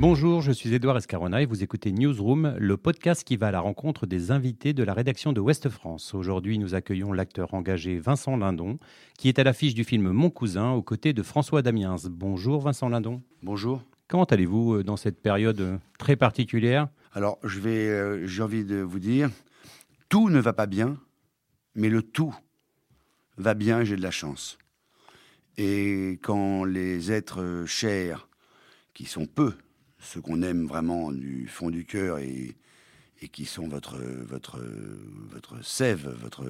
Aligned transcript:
Bonjour, 0.00 0.40
je 0.40 0.50
suis 0.50 0.72
Édouard 0.72 0.96
Escarona 0.96 1.42
et 1.42 1.44
vous 1.44 1.62
écoutez 1.62 1.92
Newsroom, 1.92 2.54
le 2.58 2.78
podcast 2.78 3.22
qui 3.22 3.36
va 3.36 3.48
à 3.48 3.50
la 3.50 3.60
rencontre 3.60 4.06
des 4.06 4.30
invités 4.30 4.72
de 4.72 4.82
la 4.82 4.94
rédaction 4.94 5.34
de 5.34 5.42
Ouest 5.42 5.68
France. 5.68 6.14
Aujourd'hui, 6.14 6.58
nous 6.58 6.74
accueillons 6.74 7.12
l'acteur 7.12 7.52
engagé 7.52 7.98
Vincent 7.98 8.38
Lindon, 8.38 8.78
qui 9.18 9.28
est 9.28 9.38
à 9.38 9.44
l'affiche 9.44 9.74
du 9.74 9.84
film 9.84 10.10
Mon 10.10 10.30
cousin 10.30 10.70
aux 10.70 10.80
côtés 10.80 11.12
de 11.12 11.22
François 11.22 11.60
Damiens. 11.60 11.96
Bonjour 12.08 12.62
Vincent 12.62 12.88
Lindon. 12.88 13.20
Bonjour. 13.42 13.84
Comment 14.08 14.24
allez-vous 14.24 14.76
euh, 14.76 14.82
dans 14.82 14.96
cette 14.96 15.20
période 15.20 15.60
euh, 15.60 15.76
très 15.98 16.16
particulière? 16.16 16.88
Alors, 17.12 17.38
je 17.44 17.60
vais, 17.60 17.90
euh, 17.90 18.26
j'ai 18.26 18.42
envie 18.42 18.64
de 18.64 18.76
vous 18.76 19.00
dire, 19.00 19.28
tout 20.08 20.30
ne 20.30 20.40
va 20.40 20.54
pas 20.54 20.66
bien, 20.66 20.96
mais 21.74 21.90
le 21.90 22.00
tout 22.00 22.34
va 23.36 23.52
bien, 23.52 23.84
j'ai 23.84 23.96
de 23.96 24.02
la 24.02 24.10
chance. 24.10 24.56
Et 25.58 26.18
quand 26.22 26.64
les 26.64 27.12
êtres 27.12 27.64
chers, 27.66 28.28
qui 28.94 29.04
sont 29.04 29.26
peu, 29.26 29.52
ceux 30.00 30.20
qu'on 30.20 30.42
aime 30.42 30.66
vraiment 30.66 31.12
du 31.12 31.46
fond 31.46 31.70
du 31.70 31.84
cœur 31.84 32.18
et, 32.18 32.56
et 33.22 33.28
qui 33.28 33.44
sont 33.44 33.68
votre, 33.68 33.98
votre, 33.98 34.58
votre 35.30 35.62
sève, 35.64 36.08
votre, 36.20 36.44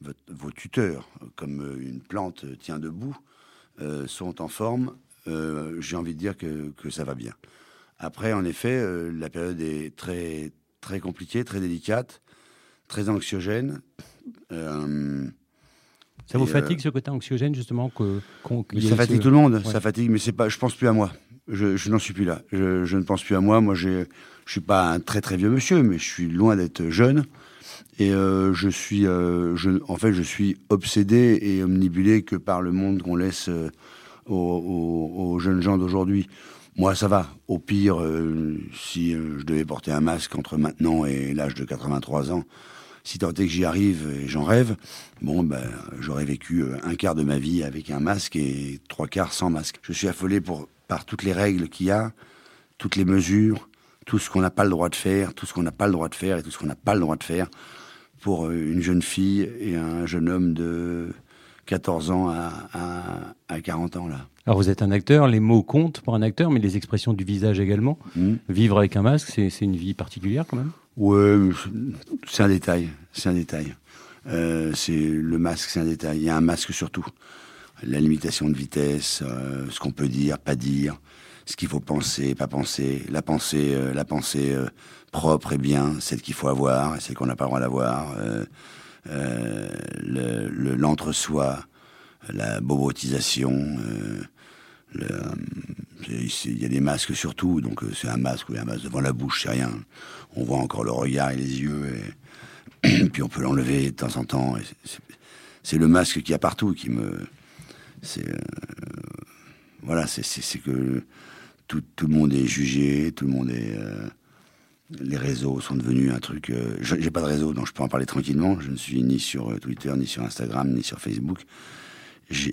votre- 0.00 0.18
vos 0.28 0.50
tuteurs, 0.50 1.08
comme 1.36 1.76
une 1.80 2.00
plante 2.00 2.44
tient 2.58 2.78
debout, 2.78 3.16
euh, 3.80 4.06
sont 4.06 4.40
en 4.40 4.48
forme, 4.48 4.96
euh, 5.28 5.80
j'ai 5.80 5.96
envie 5.96 6.14
de 6.14 6.18
dire 6.18 6.36
que, 6.36 6.70
que 6.76 6.90
ça 6.90 7.04
va 7.04 7.14
bien. 7.14 7.32
Après, 7.98 8.32
en 8.32 8.44
effet, 8.44 8.78
euh, 8.80 9.10
la 9.12 9.30
période 9.30 9.60
est 9.60 9.94
très, 9.96 10.52
très 10.80 10.98
compliquée, 11.00 11.44
très 11.44 11.60
délicate, 11.60 12.20
très 12.88 13.08
anxiogène. 13.08 13.80
Ça 16.26 16.38
vous 16.38 16.46
fatigue 16.46 16.80
ce 16.80 16.88
côté 16.88 17.10
anxiogène 17.10 17.54
justement 17.54 17.90
que, 17.90 18.20
ça 18.80 18.88
ce- 18.90 18.94
fatigue 18.94 19.20
tout 19.20 19.30
le 19.30 19.36
monde, 19.36 19.54
Ouais. 19.54 19.64
ça 19.64 19.80
fatigue, 19.80 20.10
mais 20.10 20.18
c'est 20.18 20.32
pas, 20.32 20.48
je 20.48 20.58
pense 20.58 20.74
plus 20.74 20.88
à 20.88 20.92
moi. 20.92 21.12
Je, 21.48 21.90
n'en 21.90 21.98
suis 21.98 22.14
plus 22.14 22.24
là. 22.24 22.42
Je, 22.52 22.96
ne 22.96 23.02
pense 23.02 23.22
plus 23.24 23.34
à 23.34 23.40
moi. 23.40 23.60
Moi, 23.60 23.74
je 23.74 24.04
suis 24.46 24.60
pas 24.60 24.90
un 24.90 25.00
très 25.00 25.20
très 25.20 25.36
vieux 25.36 25.50
monsieur, 25.50 25.82
mais 25.82 25.98
je 25.98 26.04
suis 26.04 26.28
loin 26.28 26.56
d'être 26.56 26.88
jeune. 26.88 27.24
Et 27.98 28.12
euh, 28.12 28.54
je 28.54 28.68
suis, 28.68 29.06
euh, 29.06 29.56
en 29.88 29.96
fait, 29.96 30.12
je 30.12 30.22
suis 30.22 30.56
obsédé 30.68 31.38
et 31.42 31.62
omnibulé 31.62 32.22
que 32.22 32.36
par 32.36 32.62
le 32.62 32.72
monde 32.72 33.02
qu'on 33.02 33.16
laisse 33.16 33.48
euh, 33.48 33.70
aux, 34.26 35.38
jeunes 35.40 35.62
gens 35.62 35.78
d'aujourd'hui. 35.78 36.28
Moi, 36.76 36.94
ça 36.94 37.08
va. 37.08 37.28
Au 37.48 37.58
pire, 37.58 37.98
si 38.74 39.12
je 39.12 39.44
devais 39.44 39.64
porter 39.64 39.92
un 39.92 40.00
masque 40.00 40.36
entre 40.36 40.56
maintenant 40.56 41.04
et 41.04 41.34
l'âge 41.34 41.54
de 41.54 41.64
83 41.64 42.32
ans, 42.32 42.44
si 43.04 43.18
tant 43.18 43.30
est 43.30 43.34
que 43.34 43.46
j'y 43.46 43.66
arrive 43.66 44.08
et 44.22 44.26
j'en 44.26 44.44
rêve, 44.44 44.76
bon, 45.20 45.42
ben, 45.42 45.60
j'aurais 46.00 46.24
vécu 46.24 46.64
un 46.82 46.94
quart 46.94 47.14
de 47.14 47.24
ma 47.24 47.38
vie 47.38 47.62
avec 47.62 47.90
un 47.90 48.00
masque 48.00 48.36
et 48.36 48.80
trois 48.88 49.06
quarts 49.06 49.34
sans 49.34 49.50
masque. 49.50 49.80
Je 49.82 49.92
suis 49.92 50.08
affolé 50.08 50.40
pour, 50.40 50.66
par 50.92 51.06
toutes 51.06 51.22
les 51.22 51.32
règles 51.32 51.70
qu'il 51.70 51.86
y 51.86 51.90
a, 51.90 52.12
toutes 52.76 52.96
les 52.96 53.06
mesures, 53.06 53.70
tout 54.04 54.18
ce 54.18 54.28
qu'on 54.28 54.42
n'a 54.42 54.50
pas 54.50 54.64
le 54.64 54.68
droit 54.68 54.90
de 54.90 54.94
faire, 54.94 55.32
tout 55.32 55.46
ce 55.46 55.54
qu'on 55.54 55.62
n'a 55.62 55.72
pas 55.72 55.86
le 55.86 55.92
droit 55.92 56.10
de 56.10 56.14
faire 56.14 56.36
et 56.36 56.42
tout 56.42 56.50
ce 56.50 56.58
qu'on 56.58 56.66
n'a 56.66 56.74
pas 56.74 56.92
le 56.92 57.00
droit 57.00 57.16
de 57.16 57.24
faire 57.24 57.48
pour 58.20 58.44
euh, 58.44 58.52
une 58.52 58.82
jeune 58.82 59.00
fille 59.00 59.50
et 59.58 59.74
un 59.74 60.04
jeune 60.04 60.28
homme 60.28 60.52
de 60.52 61.14
14 61.64 62.10
ans 62.10 62.28
à, 62.28 62.52
à, 62.74 63.34
à 63.48 63.60
40 63.62 63.96
ans, 63.96 64.06
là. 64.06 64.26
Alors 64.44 64.58
vous 64.58 64.68
êtes 64.68 64.82
un 64.82 64.90
acteur, 64.90 65.28
les 65.28 65.40
mots 65.40 65.62
comptent 65.62 66.02
pour 66.02 66.14
un 66.14 66.20
acteur, 66.20 66.50
mais 66.50 66.60
les 66.60 66.76
expressions 66.76 67.14
du 67.14 67.24
visage 67.24 67.58
également. 67.58 67.98
Hmm. 68.14 68.34
Vivre 68.50 68.76
avec 68.76 68.94
un 68.94 69.02
masque, 69.02 69.28
c'est, 69.34 69.48
une 69.62 69.76
vie 69.76 69.94
particulière 69.94 70.44
quand 70.46 70.58
même? 70.58 70.72
Ouais, 70.98 71.38
mais 71.38 71.54
c'est 72.28 72.42
un 72.42 72.48
détail, 72.48 72.90
c'est 73.14 73.30
un 73.30 73.34
détail. 73.34 73.74
Euh, 74.26 74.72
c'est 74.74 74.92
le 74.92 75.38
masque, 75.38 75.70
c'est 75.70 75.80
un 75.80 75.86
détail. 75.86 76.18
Il 76.18 76.24
y 76.24 76.28
a 76.28 76.36
un 76.36 76.42
masque 76.42 76.74
surtout. 76.74 77.06
La 77.84 77.98
limitation 78.00 78.48
de 78.48 78.56
vitesse, 78.56 79.22
euh, 79.26 79.66
ce 79.70 79.80
qu'on 79.80 79.90
peut 79.90 80.08
dire, 80.08 80.38
pas 80.38 80.54
dire, 80.54 81.00
ce 81.46 81.56
qu'il 81.56 81.68
faut 81.68 81.80
penser, 81.80 82.34
pas 82.34 82.46
penser, 82.46 83.02
la 83.10 83.22
pensée, 83.22 83.74
euh, 83.74 83.92
la 83.92 84.04
pensée 84.04 84.52
euh, 84.52 84.66
propre 85.10 85.52
et 85.54 85.58
bien, 85.58 85.96
celle 86.00 86.22
qu'il 86.22 86.34
faut 86.34 86.48
avoir, 86.48 86.96
et 86.96 87.00
celle 87.00 87.16
qu'on 87.16 87.26
n'a 87.26 87.34
pas 87.36 87.44
le 87.46 87.48
droit 87.50 87.60
d'avoir, 87.60 88.14
le- 89.06 90.48
le- 90.48 90.74
l'entre-soi, 90.76 91.64
la 92.32 92.60
bobotisation. 92.60 93.76
Il 96.08 96.60
y 96.60 96.64
a 96.64 96.68
des 96.68 96.80
masques 96.80 97.14
surtout, 97.14 97.60
donc 97.60 97.80
c'est 97.94 98.08
un 98.08 98.16
masque 98.16 98.48
ou 98.48 98.54
un 98.56 98.64
masque 98.64 98.84
devant 98.84 99.00
la 99.00 99.12
bouche, 99.12 99.42
c'est 99.42 99.50
rien. 99.50 99.70
On 100.36 100.44
voit 100.44 100.58
encore 100.58 100.84
le 100.84 100.92
regard 100.92 101.30
et 101.32 101.36
les 101.36 101.60
yeux, 101.60 102.00
et, 102.84 103.08
puis 103.12 103.22
on 103.22 103.28
peut 103.28 103.42
l'enlever 103.42 103.90
de 103.90 103.96
temps 103.96 104.16
en 104.16 104.24
temps. 104.24 104.54
C'est 105.62 105.78
le 105.78 105.88
masque 105.88 106.22
qu'il 106.22 106.30
y 106.30 106.34
a 106.34 106.38
partout 106.38 106.72
qui 106.74 106.88
me. 106.90 107.26
C'est 108.02 108.28
euh, 108.28 108.36
voilà, 109.82 110.06
c'est- 110.06 110.22
que 110.60 111.02
tout, 111.68 111.82
tout 111.96 112.06
le 112.06 112.14
monde 112.14 112.32
est 112.32 112.46
jugé, 112.46 113.12
tout 113.12 113.24
le 113.26 113.32
monde 113.32 113.50
est. 113.50 113.74
euh, 113.76 114.08
les 115.00 115.16
réseaux 115.16 115.58
sont 115.60 115.74
devenus 115.76 116.12
un 116.12 116.18
truc. 116.18 116.50
euh, 116.50 116.76
J'ai 116.82 117.10
pas 117.10 117.22
de 117.22 117.26
réseau, 117.26 117.54
donc 117.54 117.66
je 117.66 117.72
peux 117.72 117.82
en 117.82 117.88
parler 117.88 118.04
tranquillement. 118.04 118.60
Je 118.60 118.70
ne 118.70 118.76
suis 118.76 119.02
ni 119.02 119.18
sur 119.18 119.50
euh, 119.50 119.58
Twitter, 119.58 119.92
ni 119.96 120.06
sur 120.06 120.22
Instagram, 120.22 120.70
ni 120.70 120.82
sur 120.82 121.00
Facebook. 121.00 121.38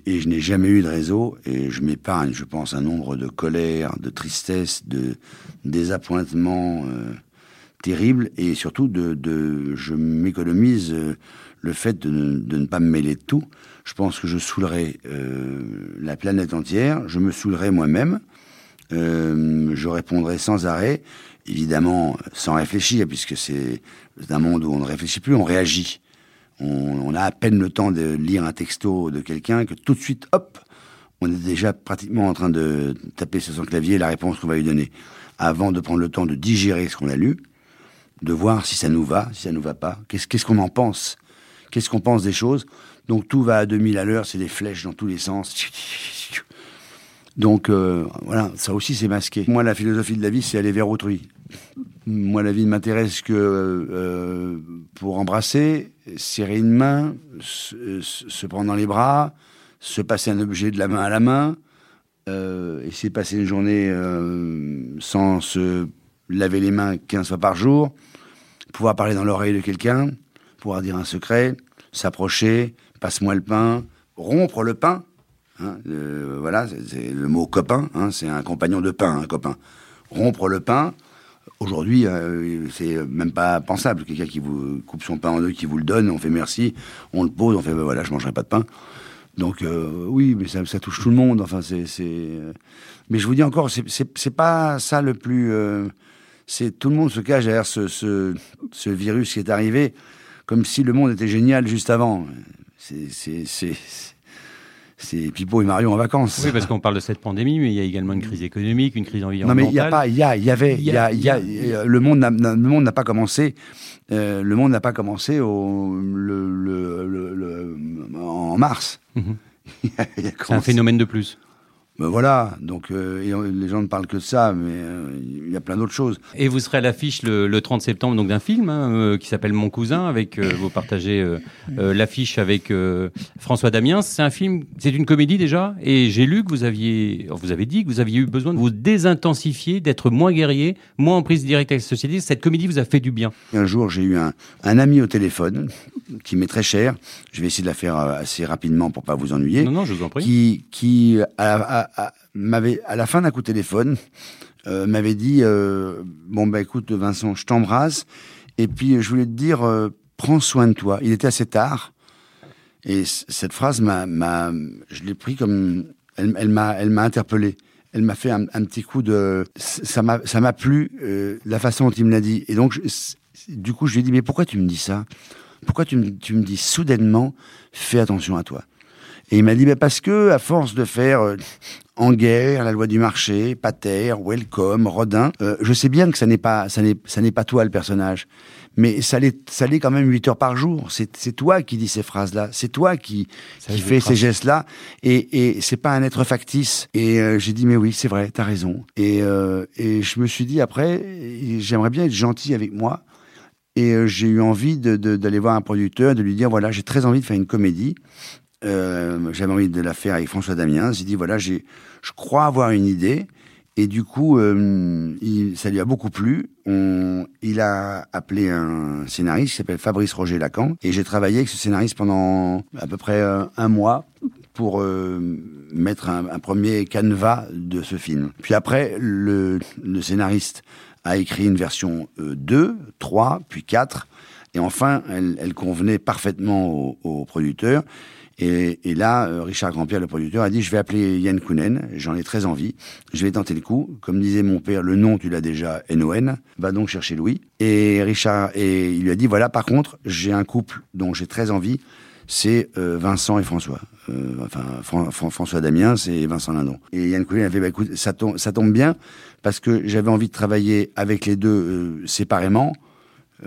Et 0.06 0.20
je 0.20 0.28
n'ai 0.28 0.40
jamais 0.42 0.68
eu 0.70 0.82
de 0.82 0.88
réseau 0.88 1.38
et 1.46 1.70
je 1.70 1.82
m'épargne, 1.82 2.34
je 2.34 2.44
pense, 2.44 2.74
un 2.74 2.82
nombre 2.82 3.16
de 3.16 3.28
colère, 3.28 3.98
de 4.00 4.10
tristesse, 4.10 4.86
de 4.88 5.16
désappointement 5.64 6.86
euh, 6.86 7.14
terrible 7.82 8.30
et 8.38 8.56
surtout 8.56 8.88
de, 8.88 9.14
de 9.14 9.76
je 9.76 9.94
m'économise 9.94 10.92
euh, 10.94 11.16
le 11.62 11.74
fait 11.74 11.98
de 12.00 12.10
ne, 12.10 12.38
de 12.40 12.58
ne 12.58 12.66
pas 12.66 12.80
me 12.80 12.90
mêler 12.90 13.16
de 13.16 13.22
tout. 13.22 13.44
Je 13.86 13.94
pense 13.94 14.20
que 14.20 14.28
je 14.28 14.38
saoulerai 14.38 15.00
euh, 15.06 15.62
la 16.00 16.18
planète 16.18 16.54
entière, 16.54 17.08
je 17.08 17.20
me 17.20 17.32
saoulerai 17.32 17.72
moi-même, 17.72 18.20
euh, 18.92 19.72
je 19.74 19.88
répondrai 19.88 20.38
sans 20.38 20.66
arrêt, 20.66 21.02
évidemment 21.48 22.18
sans 22.34 22.56
réfléchir 22.56 23.08
puisque 23.08 23.38
c'est 23.38 23.82
un 24.30 24.40
monde 24.40 24.64
où 24.66 24.74
on 24.74 24.80
ne 24.80 24.86
réfléchit 24.86 25.20
plus, 25.20 25.36
on 25.36 25.44
réagit. 25.44 26.02
On, 26.60 26.68
on 26.68 27.16
a 27.16 27.22
à 27.22 27.32
peine 27.32 27.58
le 27.58 27.70
temps 27.70 27.92
de 27.92 28.14
lire 28.16 28.44
un 28.44 28.52
texto 28.52 29.12
de 29.12 29.22
quelqu'un 29.22 29.66
que 29.66 29.74
tout 29.74 29.94
de 29.94 30.00
suite, 30.00 30.28
hop, 30.34 30.60
on 31.22 31.32
est 31.32 31.44
déjà 31.44 31.74
pratiquement 31.74 32.28
en 32.28 32.34
train 32.34 32.50
de 32.50 32.96
taper 33.16 33.40
sur 33.40 33.54
son 33.54 33.64
clavier 33.64 33.98
la 33.98 34.08
réponse 34.08 34.40
qu'on 34.40 34.48
va 34.48 34.56
lui 34.56 34.64
donner. 34.64 34.92
Avant 35.38 35.72
de 35.72 35.80
prendre 35.80 36.00
le 36.00 36.10
temps 36.10 36.26
de 36.26 36.36
digérer 36.36 36.90
ce 36.90 36.98
qu'on 36.98 37.10
a 37.10 37.16
lu, 37.16 37.38
de 38.22 38.34
voir 38.34 38.66
si 38.66 38.76
ça 38.76 38.90
nous 38.90 39.04
va, 39.04 39.30
si 39.34 39.44
ça 39.44 39.52
nous 39.52 39.62
va 39.62 39.74
pas, 39.74 40.00
qu'est-ce 40.08 40.46
qu'on 40.46 40.58
en 40.58 40.70
pense, 40.70 41.18
qu'est-ce 41.72 41.90
qu'on 41.90 42.02
pense 42.02 42.24
des 42.24 42.34
choses? 42.34 42.66
Donc 43.08 43.28
tout 43.28 43.44
va 43.44 43.60
à 43.60 43.66
2000 43.66 43.98
à 43.98 44.06
l'heure, 44.06 44.26
c'est 44.26 44.38
des 44.38 44.48
flèches 44.48 44.84
dans 44.84 44.94
tous 44.94 45.08
les 45.08 45.18
sens. 45.18 45.56
Donc 47.38 47.70
euh, 47.70 48.06
voilà, 48.24 48.52
ça 48.56 48.74
aussi 48.74 48.96
c'est 48.96 49.08
masqué. 49.08 49.46
Moi, 49.48 49.64
la 49.64 49.74
philosophie 49.74 50.16
de 50.16 50.22
la 50.22 50.30
vie, 50.30 50.42
c'est 50.42 50.58
aller 50.58 50.72
vers 50.72 50.90
autrui. 50.90 51.30
Moi, 52.06 52.44
la 52.44 52.52
vie 52.52 52.66
ne 52.66 52.70
m'intéresse 52.70 53.22
que 53.22 53.34
euh, 53.34 54.58
pour 54.96 55.20
embrasser, 55.20 55.92
serrer 56.18 56.58
une 56.58 56.72
main, 56.72 57.16
se, 57.40 58.46
prendre 58.48 58.66
dans 58.66 58.76
les 58.76 58.88
bras, 58.88 59.34
se 59.80 60.02
passer 60.02 60.32
un 60.32 60.40
objet 60.40 60.72
de 60.72 60.80
la 60.80 60.88
main 60.88 61.02
à 61.02 61.10
la 61.10 61.20
main, 61.20 61.56
euh, 62.28 62.84
essayer 62.86 63.10
de 63.10 63.14
passer 63.14 63.38
une 63.38 63.46
journée 63.46 63.90
euh, 63.90 65.00
sans 65.00 65.42
se 65.42 65.88
laver 66.30 66.60
les 66.60 66.72
mains 66.72 66.98
15 66.98 67.28
fois 67.30 67.38
par 67.38 67.56
jour, 67.56 67.94
pouvoir 68.74 68.96
parler 68.96 69.16
dans 69.16 69.24
l'oreille 69.24 69.54
de 69.54 69.62
quelqu'un, 69.62 70.12
pouvoir 70.60 70.82
dire 70.82 70.96
un 70.96 71.06
secret, 71.06 71.56
s'approcher, 71.92 72.76
passe-moi 73.00 73.36
le 73.36 73.42
pain, 73.42 73.84
rompre 74.16 74.64
le 74.64 74.74
pain. 74.74 75.04
hein, 75.62 75.78
voilà, 76.40 76.68
c'est- 76.68 77.12
le 77.14 77.28
mot 77.28 77.46
copain, 77.46 77.90
hein, 77.94 78.12
c'est 78.12 78.30
un 78.30 78.42
compagnon 78.44 78.80
de 78.82 78.92
pain, 78.92 79.18
un 79.18 79.26
copain. 79.26 79.56
Rompre 80.10 80.48
le 80.48 80.60
pain, 80.62 80.94
Aujourd'hui, 81.60 82.06
euh, 82.06 82.68
c'est 82.70 83.06
même 83.06 83.32
pas 83.32 83.60
pensable. 83.60 84.06
Quelqu'un 84.06 84.28
qui 84.28 84.40
vous 84.40 84.82
coupe 84.86 85.04
son 85.04 85.18
pain 85.18 85.30
en 85.30 85.40
deux, 85.42 85.52
qui 85.52 85.66
vous 85.66 85.78
le 85.78 85.84
donne, 85.84 86.10
on 86.10 86.18
fait 86.18 86.30
merci, 86.30 86.74
on 87.12 87.24
le 87.24 87.30
pose, 87.30 87.56
on 87.56 87.62
fait 87.62 87.74
ben 87.74 87.84
voilà, 87.84 88.04
je 88.04 88.12
mangerai 88.12 88.32
pas 88.32 88.44
de 88.44 88.48
pain. 88.48 88.64
Donc 89.38 89.62
euh, 89.62 90.06
oui, 90.08 90.36
mais 90.40 90.48
ça, 90.48 90.64
touche 90.80 91.02
tout 91.02 91.10
le 91.10 91.16
monde. 91.18 91.42
Enfin, 91.42 91.62
c'est, 91.62 91.84
euh, 92.00 92.54
Mais 93.10 93.20
je 93.20 93.28
vous 93.28 93.36
dis 93.36 93.44
encore, 93.44 93.70
c'est, 93.70 94.30
pas 94.30 94.80
ça 94.80 95.02
le 95.02 95.14
plus. 95.14 95.52
C'est 96.52 96.80
tout 96.80 96.90
le 96.90 96.96
monde 96.96 97.12
se 97.12 97.20
cache 97.20 97.46
derrière 97.46 97.68
ce, 97.68 97.88
ce, 97.88 98.34
ce 98.72 98.90
virus 98.90 99.34
qui 99.34 99.40
est 99.40 99.50
arrivé, 99.52 99.94
comme 100.48 100.66
si 100.66 100.82
le 100.82 100.94
monde 100.94 101.12
était 101.12 101.28
génial 101.28 101.68
juste 101.68 101.92
avant. 101.92 102.26
C'est, 102.78 103.08
Pipo 105.32 105.62
et 105.62 105.66
Marion 105.66 105.94
en 105.94 105.96
vacances. 105.96 106.42
Oui, 106.44 106.52
parce 106.52 106.66
qu'on 106.66 106.80
parle 106.80 106.96
de 106.96 107.00
cette 107.00 107.20
pandémie, 107.20 107.60
mais 107.60 107.68
il 107.72 107.74
y 107.74 107.80
a 107.80 107.84
également 107.84 108.14
une 108.14 108.22
crise 108.24 108.42
économique, 108.42 108.96
une 108.96 109.06
crise 109.06 109.22
Non, 109.22 109.28
environnementale. 109.28 109.64
mais 109.66 109.72
il 109.72 109.76
y 109.76 109.80
a 109.80 109.90
pas, 109.90 110.08
il 110.08 110.16
y 110.16 110.24
a, 110.24 110.36
il 110.36 110.44
y 110.44 110.50
avait, 110.52 110.74
il 110.74 110.82
y 110.84 110.98
a, 110.98 111.12
il 111.12 111.22
y 111.22 111.30
a, 111.30 111.40
le 111.86 112.00
monde, 112.00 112.18
n'a- 112.20 112.32
n'a- 112.32 112.56
le 112.56 112.68
monde 112.68 112.84
n'a 112.84 112.92
pas 112.92 113.04
commencé. 113.04 113.54
euh, 114.12 114.42
le 114.42 114.56
monde 114.56 114.72
n'a 114.72 114.82
pas 114.82 114.92
commencé 114.92 115.40
au, 115.40 115.96
le, 116.02 116.50
le- 116.66 117.78
en 118.20 118.58
mars. 118.58 119.00
Il 119.84 119.92
a 120.00 120.06
C'est 120.46 120.54
un 120.54 120.62
phénomène 120.62 120.98
de 120.98 121.06
plus. 121.06 121.38
Ben 122.00 122.08
voilà, 122.08 122.58
donc 122.62 122.92
euh, 122.92 123.22
et 123.22 123.52
les 123.54 123.68
gens 123.68 123.82
ne 123.82 123.88
parlent 123.88 124.08
que 124.08 124.16
de 124.16 124.22
ça, 124.22 124.54
mais 124.54 124.72
euh, 124.74 125.12
il 125.22 125.52
y 125.52 125.58
a 125.58 125.60
plein 125.60 125.76
d'autres 125.76 125.92
choses. 125.94 126.18
Et 126.34 126.48
vous 126.48 126.60
serez 126.60 126.78
à 126.78 126.82
l'affiche 126.82 127.24
le, 127.24 127.46
le 127.48 127.62
30 127.62 127.82
septembre 127.82 128.16
donc 128.16 128.30
d'un 128.30 128.40
film 128.40 128.70
hein, 128.70 128.90
euh, 128.94 129.18
qui 129.18 129.28
s'appelle 129.28 129.52
Mon 129.52 129.70
cousin. 129.70 130.06
Avec 130.08 130.40
vous 130.40 130.70
partagez 130.70 131.26
l'affiche 131.78 132.38
avec 132.38 132.72
François 133.40 133.70
Damiens. 133.70 134.02
C'est 134.02 134.22
un 134.22 134.30
film, 134.30 134.64
c'est 134.78 134.92
une 134.92 135.06
comédie 135.06 135.38
déjà. 135.38 135.76
Et 135.82 136.10
j'ai 136.10 136.26
lu 136.26 136.44
que 136.44 136.50
vous 136.50 136.64
aviez, 136.64 137.28
vous 137.30 137.52
avez 137.52 137.66
dit 137.66 137.84
que 137.84 137.90
vous 137.90 138.00
aviez 138.00 138.20
eu 138.20 138.26
besoin 138.26 138.54
de 138.54 138.60
vous 138.60 138.70
désintensifier, 138.70 139.80
d'être 139.82 140.10
moins 140.10 140.32
guerrier, 140.32 140.78
moins 140.98 141.18
en 141.18 141.24
prise 141.24 141.44
directe 141.46 141.72
avec 141.72 141.82
la 141.82 141.88
société. 141.88 142.20
Cette 142.22 142.42
comédie 142.42 142.68
vous 142.68 142.80
a 142.80 142.86
fait 142.86 143.00
du 143.00 143.12
bien. 143.12 143.32
Un 143.54 143.66
jour, 143.66 143.90
j'ai 143.90 144.04
eu 144.04 144.18
un, 144.18 144.34
un 144.64 144.80
ami 144.80 145.02
au 145.02 145.08
téléphone 145.08 145.70
qui 146.24 146.36
m'est 146.36 146.48
très 146.48 146.64
cher. 146.64 146.96
Je 147.34 147.42
vais 147.42 147.48
essayer 147.48 147.64
de 147.64 147.68
la 147.68 147.74
faire 147.74 147.96
assez 147.98 148.46
rapidement 148.46 148.90
pour 148.90 149.04
pas 149.04 149.16
vous 149.16 149.34
ennuyer. 149.34 149.64
Non, 149.64 149.72
non, 149.72 149.86
je 149.86 149.94
vous 149.94 150.04
en 150.04 150.10
prie. 150.10 150.24
qui, 150.24 150.66
qui 150.72 151.18
à- 151.38 151.89
m'avait, 152.34 152.82
à 152.86 152.96
la 152.96 153.06
fin 153.06 153.22
d'un 153.22 153.32
coup 153.32 153.42
de 153.42 153.48
téléphone, 153.48 153.98
euh, 154.68 154.86
m'avait 154.88 155.16
dit 155.16 155.40
euh, 155.42 156.02
Bon, 156.06 156.48
bah 156.48 156.62
écoute, 156.62 156.92
Vincent, 156.92 157.36
je 157.36 157.46
t'embrasse. 157.46 158.06
Et 158.58 158.68
puis, 158.68 159.02
je 159.02 159.10
voulais 159.10 159.26
te 159.26 159.32
dire 159.32 159.64
euh, 159.64 159.90
Prends 160.18 160.40
soin 160.40 160.68
de 160.68 160.74
toi. 160.74 161.00
Il 161.02 161.12
était 161.12 161.28
assez 161.28 161.46
tard. 161.46 161.94
Et 162.84 163.04
cette 163.06 163.54
phrase, 163.54 163.82
m'a, 163.82 164.52
je 164.90 165.04
l'ai 165.04 165.16
pris 165.16 165.36
comme. 165.36 165.94
Elle, 166.16 166.34
elle 166.38 166.50
m'a, 166.50 167.04
interpellé. 167.04 167.58
Elle 167.94 168.02
m'a 168.02 168.16
fait 168.16 168.32
un, 168.32 168.46
petit 168.46 168.84
coup 168.84 169.02
de. 169.02 169.46
Ça 169.56 170.02
m'a, 170.02 170.54
plu, 170.54 171.40
la 171.46 171.60
façon 171.60 171.86
dont 171.86 171.92
il 171.92 172.06
me 172.06 172.12
l'a 172.12 172.22
dit. 172.22 172.44
Et 172.48 172.56
donc, 172.56 172.80
du 173.48 173.74
coup, 173.74 173.88
je 173.88 173.94
lui 173.94 174.00
ai 174.02 174.04
dit 174.04 174.12
Mais 174.12 174.22
pourquoi 174.22 174.46
tu 174.46 174.58
me 174.58 174.68
dis 174.68 174.78
ça? 174.78 175.06
Pourquoi 175.66 175.86
tu 175.86 176.18
tu 176.18 176.36
me 176.36 176.44
dis 176.44 176.58
soudainement 176.58 177.34
Fais 177.72 178.00
attention 178.00 178.36
à 178.38 178.44
toi? 178.44 178.64
Et 179.32 179.38
il 179.38 179.44
m'a 179.44 179.56
dit, 179.56 179.66
bah, 179.66 179.76
parce 179.76 180.02
que, 180.02 180.30
à 180.32 180.40
force 180.40 180.74
de 180.74 180.86
faire 180.86 181.22
euh, 181.22 181.38
En 181.96 182.14
guerre, 182.14 182.64
La 182.64 182.72
loi 182.72 182.88
du 182.88 182.98
marché, 182.98 183.56
Pater, 183.56 184.16
Welcome, 184.20 184.88
Rodin, 184.88 185.32
euh, 185.42 185.56
je 185.62 185.74
sais 185.74 185.90
bien 185.90 186.10
que 186.12 186.18
ça 186.18 186.26
n'est 186.26 186.38
pas, 186.38 186.70
ça 186.70 186.82
n'est, 186.82 186.96
ça 187.06 187.22
n'est 187.22 187.32
pas 187.32 187.44
toi 187.44 187.64
le 187.64 187.70
personnage. 187.70 188.28
Mais 188.78 189.02
ça 189.02 189.20
l'est, 189.20 189.50
ça 189.50 189.68
l'est 189.68 189.80
quand 189.80 189.92
même 189.92 190.08
8 190.08 190.30
heures 190.30 190.38
par 190.38 190.56
jour. 190.56 190.92
C'est, 190.92 191.16
c'est 191.18 191.34
toi 191.34 191.62
qui 191.62 191.78
dis 191.78 191.88
ces 191.88 192.02
phrases-là. 192.02 192.50
C'est 192.54 192.70
toi 192.70 192.98
qui, 192.98 193.28
qui 193.60 193.80
fais 193.80 194.00
ces 194.00 194.16
gestes-là. 194.16 194.66
Et, 195.04 195.58
et 195.58 195.62
c'est 195.62 195.78
pas 195.78 195.94
un 195.94 196.02
être 196.02 196.24
factice. 196.24 196.88
Et 196.94 197.20
euh, 197.20 197.40
j'ai 197.40 197.54
dit, 197.54 197.66
mais 197.66 197.76
oui, 197.76 197.92
c'est 197.92 198.08
vrai, 198.08 198.32
t'as 198.32 198.46
raison. 198.46 198.86
Et, 198.96 199.22
euh, 199.22 199.66
et 199.76 200.02
je 200.02 200.20
me 200.20 200.28
suis 200.28 200.46
dit, 200.46 200.62
après, 200.62 201.04
j'aimerais 201.60 201.90
bien 201.90 202.06
être 202.06 202.14
gentil 202.14 202.54
avec 202.54 202.72
moi. 202.72 203.04
Et 203.76 203.96
j'ai 204.08 204.28
eu 204.28 204.42
envie 204.42 204.78
d'aller 204.78 205.40
voir 205.40 205.56
un 205.56 205.62
producteur, 205.62 206.16
de 206.16 206.22
lui 206.22 206.36
dire, 206.36 206.50
voilà, 206.50 206.72
j'ai 206.72 206.84
très 206.84 207.06
envie 207.06 207.20
de 207.20 207.26
faire 207.26 207.38
une 207.38 207.46
comédie. 207.46 207.96
Euh, 208.66 209.32
j'avais 209.32 209.54
envie 209.54 209.70
de 209.70 209.82
la 209.82 209.94
faire 209.94 210.16
avec 210.16 210.28
François 210.28 210.56
Damien. 210.56 210.92
J'ai 210.92 211.06
dit 211.06 211.16
voilà, 211.16 211.38
j'ai, 211.38 211.64
je 212.02 212.12
crois 212.12 212.46
avoir 212.46 212.72
une 212.72 212.86
idée. 212.86 213.28
Et 213.78 213.88
du 213.88 214.04
coup, 214.04 214.38
euh, 214.38 215.16
il- 215.22 215.58
ça 215.58 215.70
lui 215.70 215.80
a 215.80 215.86
beaucoup 215.86 216.10
plu. 216.10 216.50
On, 216.66 217.26
il 217.42 217.62
a 217.62 218.08
appelé 218.12 218.50
un 218.50 219.08
scénariste 219.08 219.52
qui 219.52 219.58
s'appelle 219.58 219.78
Fabrice 219.78 220.12
Roger 220.12 220.38
Lacan. 220.38 220.76
Et 220.84 220.92
j'ai 220.92 221.06
travaillé 221.06 221.38
avec 221.38 221.48
ce 221.50 221.56
scénariste 221.56 221.96
pendant 221.96 222.66
à 222.78 222.88
peu 222.88 222.98
près 222.98 223.22
euh, 223.22 223.46
un 223.56 223.70
mois 223.70 224.06
pour 224.54 224.82
euh, 224.82 225.20
mettre 225.74 226.10
un, 226.10 226.40
premier 226.40 226.84
canevas 226.84 227.46
de 227.54 227.82
ce 227.82 227.96
film. 227.96 228.32
Puis 228.42 228.54
après, 228.54 228.98
le, 229.00 229.60
le 229.82 230.02
scénariste 230.02 230.64
a 231.06 231.16
écrit 231.16 231.46
une 231.46 231.56
version 231.56 232.10
euh, 232.20 232.36
2, 232.36 232.76
3, 233.00 233.42
puis 233.48 233.64
4. 233.64 234.08
Et 234.54 234.60
enfin, 234.60 235.04
elle, 235.10 235.54
convenait 235.54 236.00
parfaitement 236.00 236.70
au, 236.70 236.98
au 237.04 237.26
producteur. 237.26 237.84
Et, 238.42 238.80
là, 238.96 239.28
euh, 239.28 239.44
Richard 239.44 239.72
Grandpierre, 239.74 240.00
le 240.00 240.08
producteur, 240.08 240.44
a 240.44 240.50
dit 240.50 240.62
Je 240.62 240.72
vais 240.72 240.78
appeler 240.78 241.20
Yann 241.20 241.42
Kounen, 241.42 241.90
j'en 241.96 242.16
ai 242.16 242.24
très 242.24 242.46
envie, 242.46 242.74
je 243.14 243.26
vais 243.26 243.32
tenter 243.34 243.54
le 243.54 243.60
coup. 243.60 243.98
Comme 244.02 244.22
disait 244.22 244.44
mon 244.44 244.60
père, 244.60 244.82
le 244.82 244.96
nom, 244.96 245.18
tu 245.18 245.30
l'as 245.30 245.42
déjà, 245.42 245.84
NON, 245.94 246.38
va 246.58 246.72
donc 246.72 246.88
chercher 246.88 247.16
Louis. 247.16 247.42
Et 247.60 248.02
Richard, 248.02 248.52
et 248.56 248.94
il 248.94 249.04
lui 249.04 249.12
a 249.12 249.16
dit 249.16 249.28
Voilà, 249.28 249.50
par 249.50 249.66
contre, 249.66 250.00
j'ai 250.06 250.32
un 250.32 250.46
couple 250.46 250.82
dont 250.94 251.14
j'ai 251.14 251.28
très 251.28 251.52
envie, 251.52 251.82
c'est 252.28 252.70
euh, 252.78 252.98
Vincent 252.98 253.40
et 253.40 253.44
François. 253.44 253.82
Euh, 254.08 254.36
enfin, 254.46 254.64
Fran- 254.84 255.12
Fran- 255.12 255.30
François 255.32 255.60
Damien, 255.60 255.98
c'est 255.98 256.26
Vincent 256.26 256.54
Lindon. 256.54 256.80
Et 256.94 257.10
Yann 257.10 257.26
Kounen 257.26 257.44
a 257.46 257.50
fait 257.50 257.60
bah, 257.60 257.68
écoute, 257.68 257.94
ça 257.96 258.14
tombe, 258.14 258.72
bien, 258.72 258.96
parce 259.42 259.60
que 259.60 259.86
j'avais 259.86 260.10
envie 260.10 260.28
de 260.28 260.34
travailler 260.34 260.92
avec 260.96 261.26
les 261.26 261.36
deux 261.36 262.04
séparément. 262.06 262.72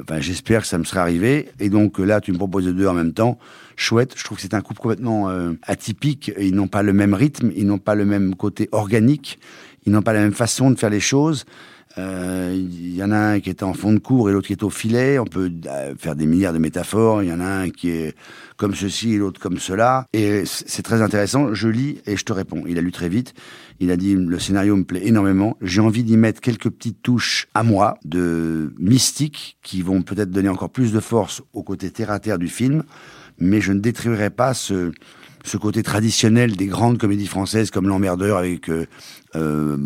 Enfin, 0.00 0.20
j'espère 0.20 0.62
que 0.62 0.66
ça 0.66 0.78
me 0.78 0.84
serait 0.84 1.00
arrivé. 1.00 1.48
Et 1.60 1.68
donc 1.68 2.00
euh, 2.00 2.04
là, 2.04 2.20
tu 2.20 2.32
me 2.32 2.38
proposes 2.38 2.66
deux 2.66 2.86
en 2.86 2.94
même 2.94 3.12
temps. 3.12 3.38
Chouette. 3.76 4.14
Je 4.16 4.24
trouve 4.24 4.36
que 4.36 4.42
c'est 4.42 4.54
un 4.54 4.60
couple 4.60 4.80
complètement 4.80 5.28
euh, 5.28 5.52
atypique. 5.62 6.32
Ils 6.38 6.54
n'ont 6.54 6.68
pas 6.68 6.82
le 6.82 6.92
même 6.92 7.14
rythme, 7.14 7.50
ils 7.54 7.66
n'ont 7.66 7.78
pas 7.78 7.94
le 7.94 8.04
même 8.04 8.34
côté 8.34 8.68
organique, 8.72 9.38
ils 9.86 9.92
n'ont 9.92 10.02
pas 10.02 10.12
la 10.12 10.20
même 10.20 10.34
façon 10.34 10.70
de 10.70 10.78
faire 10.78 10.90
les 10.90 11.00
choses. 11.00 11.44
Euh, 11.98 12.52
Il 12.54 12.94
y 12.94 13.02
en 13.02 13.10
a 13.10 13.16
un 13.16 13.40
qui 13.40 13.50
est 13.50 13.62
en 13.62 13.74
fond 13.74 13.92
de 13.92 13.98
cours 13.98 14.28
et 14.28 14.32
l'autre 14.32 14.46
qui 14.46 14.52
est 14.52 14.62
au 14.62 14.70
filet. 14.70 15.18
On 15.18 15.24
peut 15.24 15.50
euh, 15.66 15.94
faire 15.98 16.16
des 16.16 16.26
milliards 16.26 16.52
de 16.52 16.58
métaphores. 16.58 17.22
Il 17.22 17.28
y 17.28 17.32
en 17.32 17.40
a 17.40 17.46
un 17.46 17.70
qui 17.70 17.90
est 17.90 18.14
comme 18.56 18.74
ceci 18.74 19.14
et 19.14 19.18
l'autre 19.18 19.40
comme 19.40 19.58
cela. 19.58 20.06
Et 20.12 20.44
c'est 20.44 20.82
très 20.82 21.02
intéressant. 21.02 21.54
Je 21.54 21.68
lis 21.68 21.98
et 22.06 22.16
je 22.16 22.24
te 22.24 22.32
réponds. 22.32 22.64
Il 22.66 22.78
a 22.78 22.80
lu 22.80 22.92
très 22.92 23.08
vite. 23.08 23.34
Il 23.80 23.90
a 23.90 23.96
dit 23.96 24.14
le 24.14 24.38
scénario 24.38 24.76
me 24.76 24.84
plaît 24.84 25.06
énormément. 25.06 25.56
J'ai 25.60 25.80
envie 25.80 26.04
d'y 26.04 26.16
mettre 26.16 26.40
quelques 26.40 26.70
petites 26.70 27.02
touches 27.02 27.48
à 27.54 27.62
moi 27.62 27.98
de 28.04 28.72
mystique 28.78 29.58
qui 29.62 29.82
vont 29.82 30.02
peut-être 30.02 30.30
donner 30.30 30.48
encore 30.48 30.70
plus 30.70 30.92
de 30.92 31.00
force 31.00 31.42
au 31.52 31.62
côté 31.62 31.90
terre 31.90 32.10
à 32.10 32.20
terre 32.20 32.38
du 32.38 32.48
film. 32.48 32.84
Mais 33.38 33.60
je 33.60 33.72
ne 33.72 33.80
détruirai 33.80 34.30
pas 34.30 34.54
ce, 34.54 34.92
ce 35.44 35.56
côté 35.56 35.82
traditionnel 35.82 36.56
des 36.56 36.66
grandes 36.66 36.98
comédies 36.98 37.26
françaises 37.26 37.70
comme 37.70 37.88
L'Emmerdeur 37.88 38.36
avec 38.38 38.68
euh, 38.70 38.86
euh, 39.34 39.76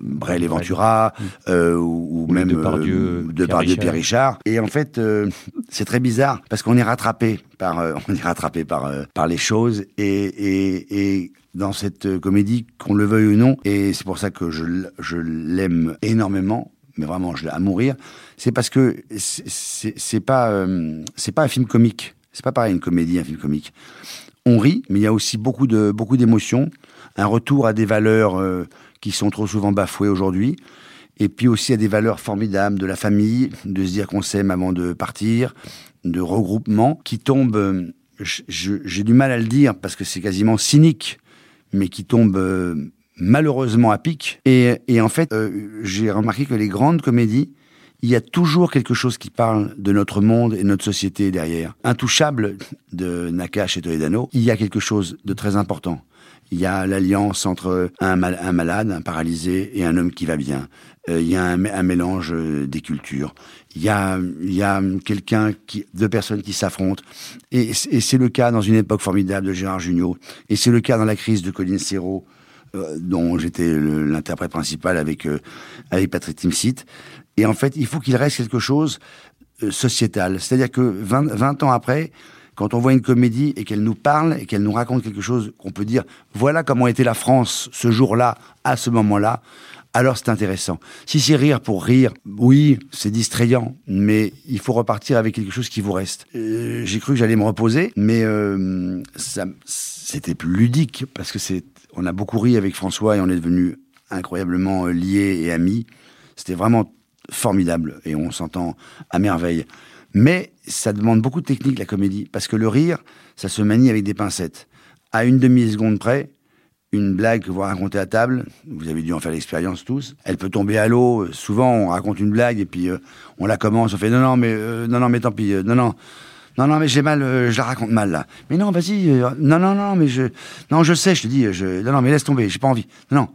Brel 0.00 0.42
et 0.44 0.46
Ventura 0.46 1.12
euh, 1.48 1.74
ou, 1.76 2.26
ou 2.28 2.32
même 2.32 2.48
Depardieu, 2.48 2.96
euh, 3.28 3.44
Pierre. 3.46 3.78
Pierre 3.78 3.92
Richard. 3.92 4.38
Et 4.44 4.58
en 4.60 4.66
fait, 4.66 4.98
euh, 4.98 5.28
c'est 5.68 5.84
très 5.84 6.00
bizarre 6.00 6.40
parce 6.48 6.62
qu'on 6.62 6.76
est 6.76 6.82
rattrapé 6.82 7.40
par, 7.58 7.78
euh, 7.80 7.94
on 8.08 8.14
est 8.14 8.22
rattrapé 8.22 8.64
par, 8.64 8.86
euh, 8.86 9.04
par 9.14 9.26
les 9.26 9.36
choses 9.38 9.84
et, 9.98 10.24
et, 10.24 11.20
et 11.22 11.32
dans 11.54 11.72
cette 11.72 12.18
comédie, 12.20 12.66
qu'on 12.78 12.94
le 12.94 13.04
veuille 13.04 13.34
ou 13.34 13.36
non, 13.36 13.56
et 13.64 13.92
c'est 13.92 14.04
pour 14.04 14.18
ça 14.18 14.30
que 14.30 14.50
je, 14.50 14.64
je 15.00 15.16
l'aime 15.16 15.96
énormément, 16.00 16.70
mais 16.96 17.06
vraiment 17.06 17.34
je 17.34 17.42
l'ai 17.44 17.50
à 17.50 17.58
mourir, 17.58 17.96
c'est 18.36 18.52
parce 18.52 18.70
que 18.70 18.96
c'est- 19.16 20.20
pas, 20.20 20.50
euh, 20.52 21.02
c'est 21.16 21.32
pas 21.32 21.42
un 21.42 21.48
film 21.48 21.66
comique. 21.66 22.14
C'est 22.32 22.44
pas 22.44 22.52
pareil 22.52 22.72
une 22.72 22.78
comédie, 22.78 23.18
un 23.18 23.24
film 23.24 23.38
comique. 23.38 23.72
On 24.46 24.58
rit, 24.58 24.82
mais 24.88 25.00
il 25.00 25.02
y 25.02 25.06
a 25.06 25.12
aussi 25.12 25.36
beaucoup 25.36 25.66
de 25.66 25.92
beaucoup 25.92 26.16
d'émotions, 26.16 26.70
un 27.16 27.26
retour 27.26 27.66
à 27.66 27.72
des 27.72 27.84
valeurs 27.84 28.36
euh, 28.38 28.64
qui 29.00 29.10
sont 29.10 29.30
trop 29.30 29.46
souvent 29.46 29.72
bafouées 29.72 30.08
aujourd'hui, 30.08 30.56
et 31.18 31.28
puis 31.28 31.46
aussi 31.48 31.72
à 31.72 31.76
des 31.76 31.88
valeurs 31.88 32.20
formidables 32.20 32.78
de 32.78 32.86
la 32.86 32.96
famille, 32.96 33.50
de 33.64 33.84
se 33.84 33.90
dire 33.90 34.06
qu'on 34.06 34.22
s'aime 34.22 34.50
avant 34.50 34.72
de 34.72 34.92
partir, 34.94 35.54
de 36.04 36.20
regroupement, 36.20 36.98
qui 37.04 37.18
tombent. 37.18 37.56
euh, 37.56 37.92
J'ai 38.48 39.04
du 39.04 39.14
mal 39.14 39.30
à 39.30 39.38
le 39.38 39.44
dire 39.44 39.74
parce 39.74 39.96
que 39.96 40.04
c'est 40.04 40.20
quasiment 40.20 40.56
cynique, 40.56 41.18
mais 41.72 41.88
qui 41.88 42.04
tombent 42.04 42.36
euh, 42.36 42.74
malheureusement 43.16 43.90
à 43.90 43.98
pic. 43.98 44.40
Et, 44.44 45.00
en 45.00 45.08
fait, 45.08 45.34
j'ai 45.82 46.10
remarqué 46.10 46.46
que 46.46 46.54
les 46.54 46.68
grandes 46.68 47.02
comédies, 47.02 47.52
il 48.02 48.08
y 48.08 48.16
a 48.16 48.20
toujours 48.20 48.70
quelque 48.70 48.94
chose 48.94 49.18
qui 49.18 49.30
parle 49.30 49.74
de 49.78 49.92
notre 49.92 50.20
monde 50.20 50.54
et 50.54 50.64
notre 50.64 50.84
société 50.84 51.30
derrière. 51.30 51.74
Intouchable 51.84 52.56
de 52.92 53.28
Nakash 53.30 53.76
et 53.76 53.82
Toledano, 53.82 54.28
il 54.32 54.42
y 54.42 54.50
a 54.50 54.56
quelque 54.56 54.80
chose 54.80 55.16
de 55.24 55.32
très 55.34 55.56
important. 55.56 56.02
Il 56.52 56.58
y 56.58 56.66
a 56.66 56.84
l'alliance 56.86 57.46
entre 57.46 57.92
un, 58.00 58.16
mal- 58.16 58.38
un 58.42 58.52
malade, 58.52 58.90
un 58.90 59.02
paralysé 59.02 59.70
et 59.78 59.84
un 59.84 59.96
homme 59.96 60.10
qui 60.10 60.26
va 60.26 60.36
bien. 60.36 60.68
Euh, 61.08 61.20
il 61.20 61.28
y 61.28 61.36
a 61.36 61.44
un, 61.44 61.56
mé- 61.56 61.72
un 61.72 61.84
mélange 61.84 62.32
euh, 62.32 62.66
des 62.66 62.80
cultures. 62.80 63.34
Il 63.76 63.82
y 63.82 63.88
a, 63.88 64.18
il 64.18 64.52
y 64.52 64.62
a 64.62 64.82
quelqu'un 65.04 65.52
qui, 65.68 65.84
deux 65.94 66.08
personnes 66.08 66.42
qui 66.42 66.52
s'affrontent. 66.52 67.04
Et, 67.52 67.72
c'est 67.72 68.18
le 68.18 68.28
cas 68.28 68.50
dans 68.50 68.62
une 68.62 68.74
époque 68.74 69.00
formidable 69.00 69.46
de 69.46 69.52
Gérard 69.52 69.78
Jugnot. 69.78 70.16
Et 70.48 70.56
c'est 70.56 70.72
le 70.72 70.80
cas 70.80 70.98
dans 70.98 71.04
la 71.04 71.14
crise 71.14 71.42
de 71.42 71.52
Colin 71.52 71.78
Serrault, 71.78 72.24
euh, 72.74 72.96
dont 72.98 73.38
j'étais 73.38 73.72
l'interprète 73.78 74.50
principal 74.50 74.96
avec, 74.96 75.26
euh, 75.26 75.38
avec 75.92 76.10
Patrick 76.10 76.36
Timsit. 76.36 76.84
Et 77.40 77.46
en 77.46 77.54
fait, 77.54 77.74
il 77.76 77.86
faut 77.86 78.00
qu'il 78.00 78.16
reste 78.16 78.36
quelque 78.36 78.58
chose 78.58 78.98
euh, 79.62 79.70
sociétal. 79.70 80.40
C'est-à-dire 80.40 80.70
que 80.70 80.82
20, 80.82 81.34
20 81.34 81.62
ans 81.62 81.70
après, 81.70 82.12
quand 82.54 82.74
on 82.74 82.78
voit 82.80 82.92
une 82.92 83.00
comédie 83.00 83.54
et 83.56 83.64
qu'elle 83.64 83.82
nous 83.82 83.94
parle 83.94 84.36
et 84.38 84.44
qu'elle 84.44 84.62
nous 84.62 84.72
raconte 84.72 85.02
quelque 85.02 85.22
chose 85.22 85.54
qu'on 85.56 85.70
peut 85.70 85.86
dire, 85.86 86.04
voilà 86.34 86.62
comment 86.62 86.86
était 86.86 87.02
la 87.04 87.14
France 87.14 87.70
ce 87.72 87.90
jour-là, 87.90 88.36
à 88.64 88.76
ce 88.76 88.90
moment-là, 88.90 89.40
alors 89.94 90.18
c'est 90.18 90.28
intéressant. 90.28 90.78
Si 91.06 91.18
c'est 91.18 91.34
rire 91.34 91.62
pour 91.62 91.82
rire, 91.82 92.12
oui, 92.26 92.78
c'est 92.92 93.10
distrayant, 93.10 93.74
mais 93.86 94.34
il 94.46 94.58
faut 94.58 94.74
repartir 94.74 95.16
avec 95.16 95.34
quelque 95.34 95.50
chose 95.50 95.70
qui 95.70 95.80
vous 95.80 95.92
reste. 95.92 96.26
Euh, 96.34 96.82
j'ai 96.84 97.00
cru 97.00 97.14
que 97.14 97.18
j'allais 97.18 97.36
me 97.36 97.44
reposer, 97.44 97.94
mais 97.96 98.22
euh, 98.22 99.02
c'était 99.64 100.34
plus 100.34 100.54
ludique 100.54 101.06
parce 101.14 101.32
que 101.32 101.38
c'est, 101.38 101.64
on 101.94 102.04
a 102.04 102.12
beaucoup 102.12 102.38
ri 102.38 102.58
avec 102.58 102.74
François 102.74 103.16
et 103.16 103.20
on 103.20 103.30
est 103.30 103.36
devenus 103.36 103.76
incroyablement 104.10 104.84
liés 104.86 105.40
et 105.42 105.52
amis. 105.52 105.86
C'était 106.36 106.54
vraiment 106.54 106.92
formidable 107.30 108.00
et 108.04 108.14
on 108.14 108.30
s'entend 108.30 108.76
à 109.10 109.18
merveille. 109.18 109.66
Mais 110.14 110.52
ça 110.66 110.92
demande 110.92 111.20
beaucoup 111.20 111.40
de 111.40 111.46
technique, 111.46 111.78
la 111.78 111.84
comédie, 111.84 112.28
parce 112.30 112.48
que 112.48 112.56
le 112.56 112.68
rire, 112.68 112.98
ça 113.36 113.48
se 113.48 113.62
manie 113.62 113.90
avec 113.90 114.04
des 114.04 114.14
pincettes. 114.14 114.68
À 115.12 115.24
une 115.24 115.38
demi-seconde 115.38 115.98
près, 115.98 116.30
une 116.92 117.14
blague 117.14 117.44
que 117.44 117.50
vous 117.50 117.60
racontez 117.60 117.98
à 117.98 118.06
table, 118.06 118.46
vous 118.66 118.88
avez 118.88 119.02
dû 119.02 119.12
en 119.12 119.20
faire 119.20 119.30
l'expérience 119.30 119.84
tous, 119.84 120.16
elle 120.24 120.36
peut 120.36 120.48
tomber 120.48 120.78
à 120.78 120.88
l'eau. 120.88 121.28
Souvent, 121.32 121.72
on 121.72 121.88
raconte 121.88 122.18
une 122.18 122.30
blague 122.30 122.58
et 122.58 122.64
puis 122.64 122.88
euh, 122.88 122.98
on 123.38 123.46
la 123.46 123.56
commence, 123.56 123.94
on 123.94 123.96
fait 123.96 124.10
non, 124.10 124.20
non, 124.20 124.36
mais, 124.36 124.52
euh, 124.52 124.88
non, 124.88 124.98
non, 124.98 125.08
mais 125.08 125.20
tant 125.20 125.30
pis, 125.30 125.52
euh, 125.52 125.62
non, 125.62 125.74
non. 125.74 125.94
Non, 126.58 126.66
non, 126.66 126.80
mais 126.80 126.88
j'ai 126.88 127.00
mal, 127.00 127.20
je 127.20 127.56
la 127.56 127.64
raconte 127.64 127.90
mal 127.90 128.10
là. 128.10 128.26
Mais 128.50 128.56
non, 128.56 128.72
vas-y, 128.72 129.06
non, 129.38 129.58
non, 129.60 129.74
non, 129.74 129.94
mais 129.94 130.08
je, 130.08 130.24
non, 130.72 130.82
je 130.82 130.94
sais, 130.94 131.14
je 131.14 131.22
te 131.22 131.26
dis, 131.28 131.52
je, 131.52 131.80
non, 131.82 131.92
non, 131.92 132.02
mais 132.02 132.10
laisse 132.10 132.24
tomber, 132.24 132.48
j'ai 132.48 132.58
pas 132.58 132.68
envie. 132.68 132.86
Non, 133.12 133.20
non, 133.20 133.28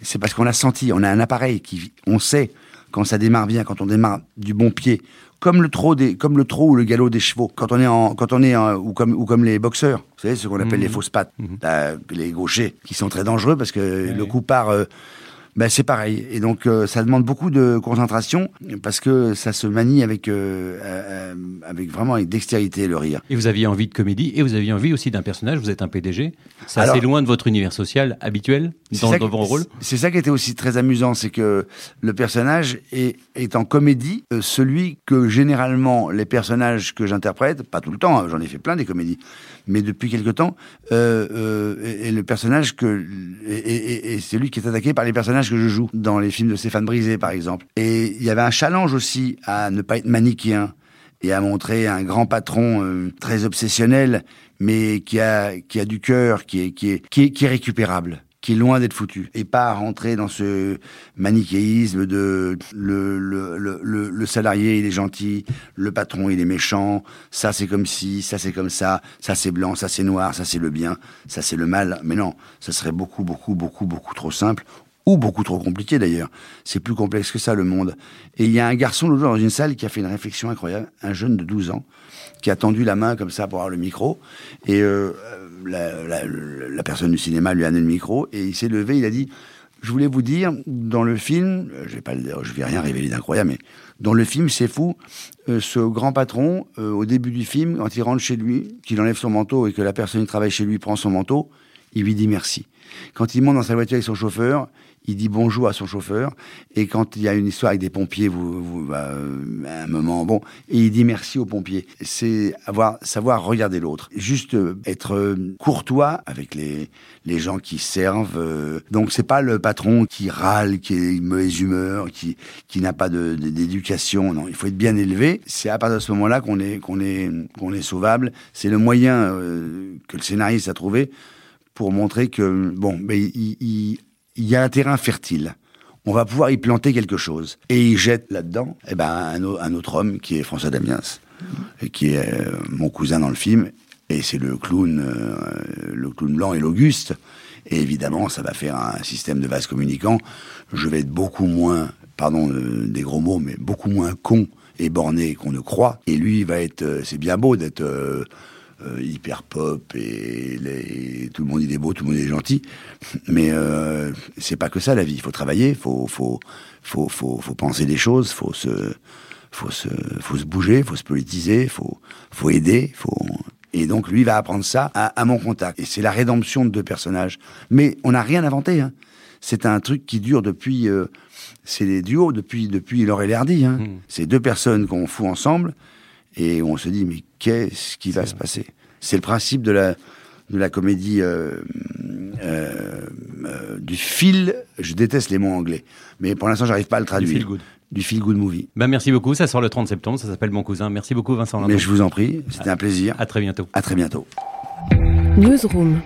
c'est 0.00 0.18
parce 0.18 0.32
qu'on 0.32 0.46
a 0.46 0.52
senti, 0.54 0.90
on 0.92 1.02
a 1.02 1.08
un 1.08 1.20
appareil 1.20 1.60
qui, 1.60 1.92
on 2.06 2.18
sait 2.18 2.50
quand 2.94 3.02
ça 3.02 3.18
démarre 3.18 3.48
bien, 3.48 3.64
quand 3.64 3.80
on 3.80 3.86
démarre 3.86 4.20
du 4.36 4.54
bon 4.54 4.70
pied, 4.70 5.02
comme 5.40 5.64
le 5.64 5.68
trot 5.68 5.96
des, 5.96 6.16
comme 6.16 6.38
le 6.38 6.44
trot 6.44 6.68
ou 6.70 6.76
le 6.76 6.84
galop 6.84 7.10
des 7.10 7.18
chevaux. 7.18 7.50
Quand 7.52 7.72
on 7.72 7.80
est 7.80 7.88
en, 7.88 8.14
quand 8.14 8.32
on 8.32 8.40
est 8.40 8.56
ou 8.56 8.92
comme 8.92 9.12
ou 9.14 9.24
comme 9.24 9.44
les 9.44 9.58
boxeurs, 9.58 9.98
vous 9.98 10.22
savez 10.22 10.36
ce 10.36 10.46
qu'on 10.46 10.60
appelle 10.60 10.78
les 10.78 10.86
mhm. 10.86 10.92
fausses 10.92 11.10
pattes, 11.10 11.32
mhm. 11.38 11.58
les 12.10 12.30
gauchers 12.30 12.76
qui 12.84 12.94
sont 12.94 13.08
très 13.08 13.24
dangereux 13.24 13.56
parce 13.56 13.72
que 13.72 14.14
le 14.16 14.26
coup 14.26 14.42
part 14.42 14.68
euh, 14.68 14.84
ben, 15.56 15.68
c'est 15.68 15.84
pareil. 15.84 16.26
Et 16.30 16.40
donc, 16.40 16.66
euh, 16.66 16.86
ça 16.86 17.04
demande 17.04 17.24
beaucoup 17.24 17.50
de 17.50 17.78
concentration 17.78 18.50
parce 18.82 18.98
que 19.00 19.34
ça 19.34 19.52
se 19.52 19.66
manie 19.66 20.02
avec, 20.02 20.26
euh, 20.26 20.78
euh, 20.82 21.34
avec 21.64 21.90
vraiment 21.90 22.14
avec 22.14 22.28
dextérité, 22.28 22.88
le 22.88 22.96
rire. 22.96 23.20
Et 23.30 23.36
vous 23.36 23.46
aviez 23.46 23.66
envie 23.66 23.86
de 23.86 23.94
comédie 23.94 24.32
et 24.34 24.42
vous 24.42 24.54
aviez 24.54 24.72
envie 24.72 24.92
aussi 24.92 25.10
d'un 25.10 25.22
personnage. 25.22 25.58
Vous 25.58 25.70
êtes 25.70 25.82
un 25.82 25.88
PDG. 25.88 26.32
C'est 26.66 26.80
assez 26.80 27.00
loin 27.00 27.22
de 27.22 27.26
votre 27.26 27.46
univers 27.46 27.72
social 27.72 28.16
habituel 28.20 28.72
dans, 29.00 29.16
dans 29.16 29.28
vos 29.28 29.44
rôles. 29.44 29.64
C'est 29.80 29.96
ça 29.96 30.10
qui 30.10 30.18
était 30.18 30.30
aussi 30.30 30.54
très 30.54 30.76
amusant, 30.76 31.14
c'est 31.14 31.30
que 31.30 31.66
le 32.00 32.14
personnage 32.14 32.78
est, 32.92 33.16
est 33.34 33.56
en 33.56 33.64
comédie 33.64 34.24
celui 34.40 34.98
que 35.06 35.28
généralement 35.28 36.10
les 36.10 36.24
personnages 36.24 36.94
que 36.94 37.06
j'interprète, 37.06 37.62
pas 37.62 37.80
tout 37.80 37.90
le 37.90 37.98
temps, 37.98 38.18
hein, 38.18 38.26
j'en 38.28 38.40
ai 38.40 38.46
fait 38.46 38.58
plein 38.58 38.76
des 38.76 38.84
comédies, 38.84 39.18
mais 39.66 39.82
depuis 39.82 40.10
quelque 40.10 40.30
temps, 40.30 40.56
euh, 40.92 41.76
et, 41.84 42.12
le 42.12 42.22
personnage 42.22 42.76
que 42.76 43.04
et, 43.46 44.18
c'est 44.20 44.38
lui 44.38 44.50
qui 44.50 44.60
est 44.60 44.66
attaqué 44.66 44.94
par 44.94 45.04
les 45.04 45.12
personnages 45.12 45.43
que 45.50 45.56
je 45.56 45.68
joue 45.68 45.88
dans 45.92 46.18
les 46.18 46.30
films 46.30 46.50
de 46.50 46.56
Stéphane 46.56 46.84
Brisé, 46.84 47.18
par 47.18 47.30
exemple. 47.30 47.66
Et 47.76 48.06
il 48.16 48.22
y 48.22 48.30
avait 48.30 48.42
un 48.42 48.50
challenge 48.50 48.94
aussi 48.94 49.38
à 49.44 49.70
ne 49.70 49.82
pas 49.82 49.98
être 49.98 50.06
manichéen 50.06 50.74
et 51.22 51.32
à 51.32 51.40
montrer 51.40 51.86
un 51.86 52.02
grand 52.02 52.26
patron 52.26 52.82
euh, 52.82 53.12
très 53.20 53.44
obsessionnel, 53.44 54.24
mais 54.60 55.00
qui 55.00 55.20
a 55.20 55.58
qui 55.60 55.80
a 55.80 55.84
du 55.84 56.00
cœur, 56.00 56.46
qui 56.46 56.60
est 56.60 56.70
qui 56.72 56.90
est 56.90 57.08
qui 57.08 57.44
est, 57.44 57.48
récupérable 57.48 58.22
qui 58.44 58.52
est 58.52 58.56
loin 58.56 58.78
d'être 58.78 58.92
foutu 58.92 59.30
et 59.32 59.44
pas 59.44 59.72
rentrer 59.72 60.16
dans 60.16 60.28
ce 60.28 60.76
manichéisme 61.16 62.04
de 62.04 62.58
le, 62.74 63.18
le, 63.18 63.56
le, 63.56 64.10
le, 64.10 64.26
salarié 64.26 64.80
il 64.80 64.84
est 64.84 64.90
gentil, 64.90 65.46
le 65.74 65.92
patron 65.92 66.28
il 66.28 66.38
est 66.38 66.44
méchant, 66.44 67.04
ça 67.30 67.54
c'est 67.54 67.66
comme 67.66 67.86
ci, 67.86 68.20
ça 68.20 68.36
c'est 68.36 68.52
comme 68.52 68.68
ça, 68.68 69.00
ça 69.18 69.34
c'est 69.34 69.50
blanc, 69.50 69.74
ça 69.74 69.88
c'est 69.88 70.02
noir, 70.02 70.34
ça 70.34 70.44
c'est 70.44 70.58
le 70.58 70.68
bien, 70.68 70.98
ça 71.26 71.40
c'est 71.40 71.56
le 71.56 71.64
mal. 71.64 72.00
Mais 72.04 72.16
non, 72.16 72.34
ça 72.60 72.72
serait 72.72 72.92
beaucoup, 72.92 73.24
beaucoup, 73.24 73.54
beaucoup, 73.54 73.86
beaucoup 73.86 74.12
trop 74.12 74.30
simple 74.30 74.66
ou 75.06 75.16
beaucoup 75.16 75.44
trop 75.44 75.58
compliqué 75.58 75.98
d'ailleurs. 75.98 76.30
C'est 76.64 76.80
plus 76.80 76.94
complexe 76.94 77.30
que 77.30 77.38
ça 77.38 77.54
le 77.54 77.64
monde. 77.64 77.96
Et 78.36 78.44
il 78.44 78.50
y 78.50 78.60
a 78.60 78.66
un 78.66 78.74
garçon 78.74 79.08
l'autre 79.08 79.20
jour 79.20 79.30
dans 79.30 79.38
une 79.38 79.50
salle 79.50 79.76
qui 79.76 79.86
a 79.86 79.88
fait 79.88 80.00
une 80.00 80.06
réflexion 80.06 80.50
incroyable, 80.50 80.90
un 81.02 81.12
jeune 81.12 81.36
de 81.36 81.44
12 81.44 81.70
ans, 81.70 81.84
qui 82.42 82.50
a 82.50 82.56
tendu 82.56 82.84
la 82.84 82.96
main 82.96 83.16
comme 83.16 83.30
ça 83.30 83.46
pour 83.46 83.58
avoir 83.58 83.70
le 83.70 83.76
micro. 83.76 84.18
Et 84.66 84.80
euh, 84.80 85.12
la, 85.64 86.82
personne 86.82 87.10
du 87.10 87.18
cinéma 87.18 87.54
lui 87.54 87.64
a 87.64 87.70
donné 87.70 87.80
le 87.80 87.86
micro 87.86 88.28
et 88.32 88.44
il 88.44 88.54
s'est 88.54 88.68
levé, 88.68 88.98
il 88.98 89.04
a 89.04 89.10
dit 89.10 89.28
je 89.82 89.92
voulais 89.92 90.06
vous 90.06 90.22
dire, 90.22 90.50
dans 90.66 91.02
le 91.02 91.14
film, 91.14 91.68
je 91.86 91.94
vais 91.94 92.00
pas, 92.00 92.14
je 92.14 92.52
vais 92.54 92.64
rien 92.64 92.80
révéler 92.80 93.10
d'incroyable, 93.10 93.50
mais 93.50 93.58
dans 94.00 94.14
le 94.14 94.24
film, 94.24 94.48
c'est 94.48 94.66
fou, 94.66 94.96
euh, 95.50 95.60
ce 95.60 95.78
grand 95.78 96.14
patron, 96.14 96.66
euh, 96.78 96.90
au 96.90 97.04
début 97.04 97.30
du 97.30 97.44
film, 97.44 97.76
quand 97.76 97.94
il 97.94 98.02
rentre 98.02 98.22
chez 98.22 98.36
lui, 98.36 98.78
qu'il 98.82 98.98
enlève 98.98 99.18
son 99.18 99.28
manteau 99.28 99.66
et 99.66 99.74
que 99.74 99.82
la 99.82 99.92
personne 99.92 100.22
qui 100.22 100.26
travaille 100.26 100.50
chez 100.50 100.64
lui 100.64 100.78
prend 100.78 100.96
son 100.96 101.10
manteau, 101.10 101.50
il 101.92 102.04
lui 102.04 102.14
dit 102.14 102.28
merci. 102.28 102.66
Quand 103.12 103.34
il 103.34 103.42
monte 103.42 103.56
dans 103.56 103.62
sa 103.62 103.74
voiture 103.74 103.96
avec 103.96 104.04
son 104.04 104.14
chauffeur, 104.14 104.68
il 105.06 105.16
dit 105.16 105.28
bonjour 105.28 105.68
à 105.68 105.72
son 105.72 105.86
chauffeur, 105.86 106.34
et 106.74 106.86
quand 106.86 107.16
il 107.16 107.22
y 107.22 107.28
a 107.28 107.34
une 107.34 107.46
histoire 107.46 107.70
avec 107.70 107.80
des 107.80 107.90
pompiers, 107.90 108.28
vous, 108.28 108.62
vous 108.62 108.86
bah, 108.86 109.08
euh, 109.10 109.82
un 109.84 109.86
moment, 109.86 110.24
bon, 110.24 110.40
et 110.68 110.78
il 110.78 110.90
dit 110.90 111.04
merci 111.04 111.38
aux 111.38 111.44
pompiers. 111.44 111.86
C'est 112.00 112.54
avoir, 112.66 112.98
savoir 113.02 113.44
regarder 113.44 113.80
l'autre. 113.80 114.08
Juste 114.16 114.54
euh, 114.54 114.78
être 114.86 115.14
euh, 115.14 115.54
courtois 115.58 116.22
avec 116.26 116.54
les, 116.54 116.88
les 117.26 117.38
gens 117.38 117.58
qui 117.58 117.78
servent. 117.78 118.82
Donc 118.90 119.12
c'est 119.12 119.22
pas 119.22 119.42
le 119.42 119.58
patron 119.58 120.06
qui 120.06 120.30
râle, 120.30 120.80
qui 120.80 120.94
est 120.94 121.20
mauvaise 121.20 121.60
humeur, 121.60 122.10
qui, 122.10 122.36
qui 122.68 122.80
n'a 122.80 122.92
pas 122.92 123.08
d'éducation. 123.08 124.32
Non, 124.32 124.48
il 124.48 124.54
faut 124.54 124.68
être 124.68 124.76
bien 124.76 124.96
élevé. 124.96 125.42
C'est 125.46 125.68
à 125.68 125.78
partir 125.78 125.96
de 125.96 126.02
ce 126.02 126.12
moment-là 126.12 126.40
qu'on 126.40 126.60
est, 126.60 126.78
qu'on 126.78 127.00
est, 127.00 127.30
qu'on 127.58 127.72
est 127.72 127.82
sauvable. 127.82 128.32
C'est 128.52 128.70
le 128.70 128.78
moyen 128.78 129.28
que 130.08 130.16
le 130.16 130.22
scénariste 130.22 130.68
a 130.68 130.74
trouvé 130.74 131.10
pour 131.74 131.92
montrer 131.92 132.28
que, 132.28 132.72
bon, 132.76 132.98
mais 133.02 133.20
il 133.20 133.98
y 134.36 134.56
a 134.56 134.62
un 134.62 134.68
terrain 134.68 134.96
fertile. 134.96 135.54
On 136.06 136.12
va 136.12 136.24
pouvoir 136.24 136.50
y 136.50 136.56
planter 136.56 136.92
quelque 136.92 137.16
chose. 137.16 137.58
Et 137.68 137.90
il 137.90 137.96
jette 137.96 138.30
là-dedans 138.30 138.76
eh 138.88 138.94
ben, 138.94 139.32
un, 139.60 139.74
autre 139.74 139.94
homme 139.94 140.20
qui 140.20 140.38
est 140.38 140.42
François 140.42 140.70
Damiens, 140.70 141.00
et 141.80 141.88
qui 141.88 142.08
est 142.08 142.32
euh, 142.32 142.58
mon 142.68 142.90
cousin 142.90 143.20
dans 143.20 143.28
le 143.28 143.34
film. 143.34 143.70
Et 144.10 144.20
c'est 144.20 144.38
le 144.38 144.56
clown, 144.56 145.00
euh, 145.00 145.92
le 145.94 146.10
clown 146.10 146.34
blanc 146.34 146.54
et 146.54 146.58
l'Auguste. 146.58 147.14
Et 147.66 147.80
évidemment, 147.80 148.28
ça 148.28 148.42
va 148.42 148.52
faire 148.52 148.76
un 148.76 149.02
système 149.02 149.40
de 149.40 149.48
vase 149.48 149.66
communicant. 149.66 150.18
Je 150.74 150.88
vais 150.88 151.00
être 151.00 151.10
beaucoup 151.10 151.46
moins, 151.46 151.90
pardon 152.18 152.50
euh, 152.50 152.86
des 152.86 153.02
gros 153.02 153.20
mots, 153.20 153.38
mais 153.38 153.56
beaucoup 153.58 153.88
moins 153.88 154.14
con 154.14 154.46
et 154.78 154.90
borné 154.90 155.34
qu'on 155.34 155.52
ne 155.52 155.60
croit. 155.60 156.00
Et 156.06 156.18
lui, 156.18 156.44
va 156.44 156.60
être, 156.60 157.00
c'est 157.04 157.16
bien 157.16 157.38
beau 157.38 157.56
d'être 157.56 157.82
euh, 158.84 159.02
hyper 159.02 159.42
pop 159.42 159.94
et 159.94 161.30
tout 161.32 161.44
le 161.44 161.48
monde 161.48 161.62
il 161.62 161.72
est 161.72 161.78
beau, 161.78 161.92
tout 161.92 162.04
le 162.04 162.10
monde 162.10 162.18
est 162.18 162.26
gentil. 162.28 162.62
Mais 163.28 163.50
euh, 163.50 164.12
c'est 164.38 164.56
pas 164.56 164.68
que 164.68 164.80
ça 164.80 164.94
la 164.94 165.04
vie. 165.04 165.14
Il 165.14 165.20
faut 165.20 165.30
travailler, 165.30 165.74
faut 165.74 166.06
faut 166.06 166.40
faut 166.82 167.08
faut, 167.08 167.38
faut 167.40 167.54
penser 167.54 167.86
des 167.86 167.96
choses, 167.96 168.30
faut 168.30 168.52
se 168.52 168.94
faut 169.50 169.70
se 169.70 169.88
faut 170.20 170.36
se 170.36 170.44
bouger, 170.44 170.82
faut 170.82 170.96
se 170.96 171.04
politiser, 171.04 171.68
faut 171.68 171.98
faut 172.30 172.50
aider, 172.50 172.92
faut 172.94 173.26
et 173.74 173.86
donc 173.86 174.08
lui 174.08 174.22
va 174.22 174.36
apprendre 174.36 174.64
ça 174.64 174.90
à, 174.94 175.24
mon 175.24 175.38
contact. 175.38 175.80
Et 175.80 175.84
c'est 175.84 176.00
la 176.00 176.12
rédemption 176.12 176.64
de 176.64 176.70
deux 176.70 176.84
personnages. 176.84 177.38
Mais 177.70 177.96
on 178.04 178.12
n'a 178.12 178.22
rien 178.22 178.44
inventé. 178.44 178.80
Hein. 178.80 178.92
C'est 179.40 179.66
un 179.66 179.80
truc 179.80 180.06
qui 180.06 180.20
dure 180.20 180.42
depuis. 180.42 180.88
Euh, 180.88 181.06
c'est 181.64 181.84
les 181.84 182.00
duos 182.00 182.32
depuis 182.32 182.68
depuis 182.68 183.02
et 183.02 183.34
Hardy. 183.34 183.64
Hein. 183.64 183.78
Hmm. 183.80 183.98
C'est 184.06 184.26
deux 184.26 184.40
personnes 184.40 184.86
qu'on 184.86 185.08
fout 185.08 185.26
ensemble 185.26 185.74
et 186.36 186.62
on 186.62 186.76
se 186.76 186.88
dit 186.88 187.04
mais 187.04 187.22
qu'est-ce 187.38 187.96
qui 187.96 188.10
va 188.10 188.26
se 188.26 188.34
passer? 188.34 188.66
C'est 189.00 189.16
le 189.16 189.22
principe 189.22 189.62
de 189.62 189.72
la 189.72 189.94
de 190.50 190.58
la 190.58 190.68
comédie 190.68 191.20
euh, 191.20 191.52
euh, 192.42 193.06
euh, 193.44 193.78
du 193.78 193.96
fil. 193.96 194.54
Je 194.78 194.94
déteste 194.94 195.30
les 195.30 195.38
mots 195.38 195.52
anglais, 195.52 195.84
mais 196.20 196.34
pour 196.34 196.48
l'instant 196.48 196.66
j'arrive 196.66 196.86
pas 196.86 196.98
à 196.98 197.00
le 197.00 197.06
traduire. 197.06 197.30
Du 197.30 197.36
feel 197.38 197.46
good. 197.46 197.60
Du 197.92 198.02
feel 198.02 198.20
good 198.20 198.36
movie. 198.36 198.68
Ben 198.76 198.88
merci 198.88 199.12
beaucoup. 199.12 199.34
Ça 199.34 199.46
sort 199.46 199.60
le 199.60 199.68
30 199.68 199.88
septembre. 199.88 200.18
Ça 200.18 200.26
s'appelle 200.26 200.50
Mon 200.50 200.62
cousin. 200.62 200.90
Merci 200.90 201.14
beaucoup 201.14 201.34
Vincent. 201.34 201.60
Mais 201.66 201.78
je 201.78 201.88
vous 201.88 202.00
en 202.00 202.10
prie. 202.10 202.42
C'était 202.50 202.70
un 202.70 202.76
plaisir. 202.76 203.14
À 203.18 203.26
très 203.26 203.40
bientôt. 203.40 203.68
À 203.72 203.82
très 203.82 203.94
bientôt. 203.94 204.26
Newsroom. 205.36 206.00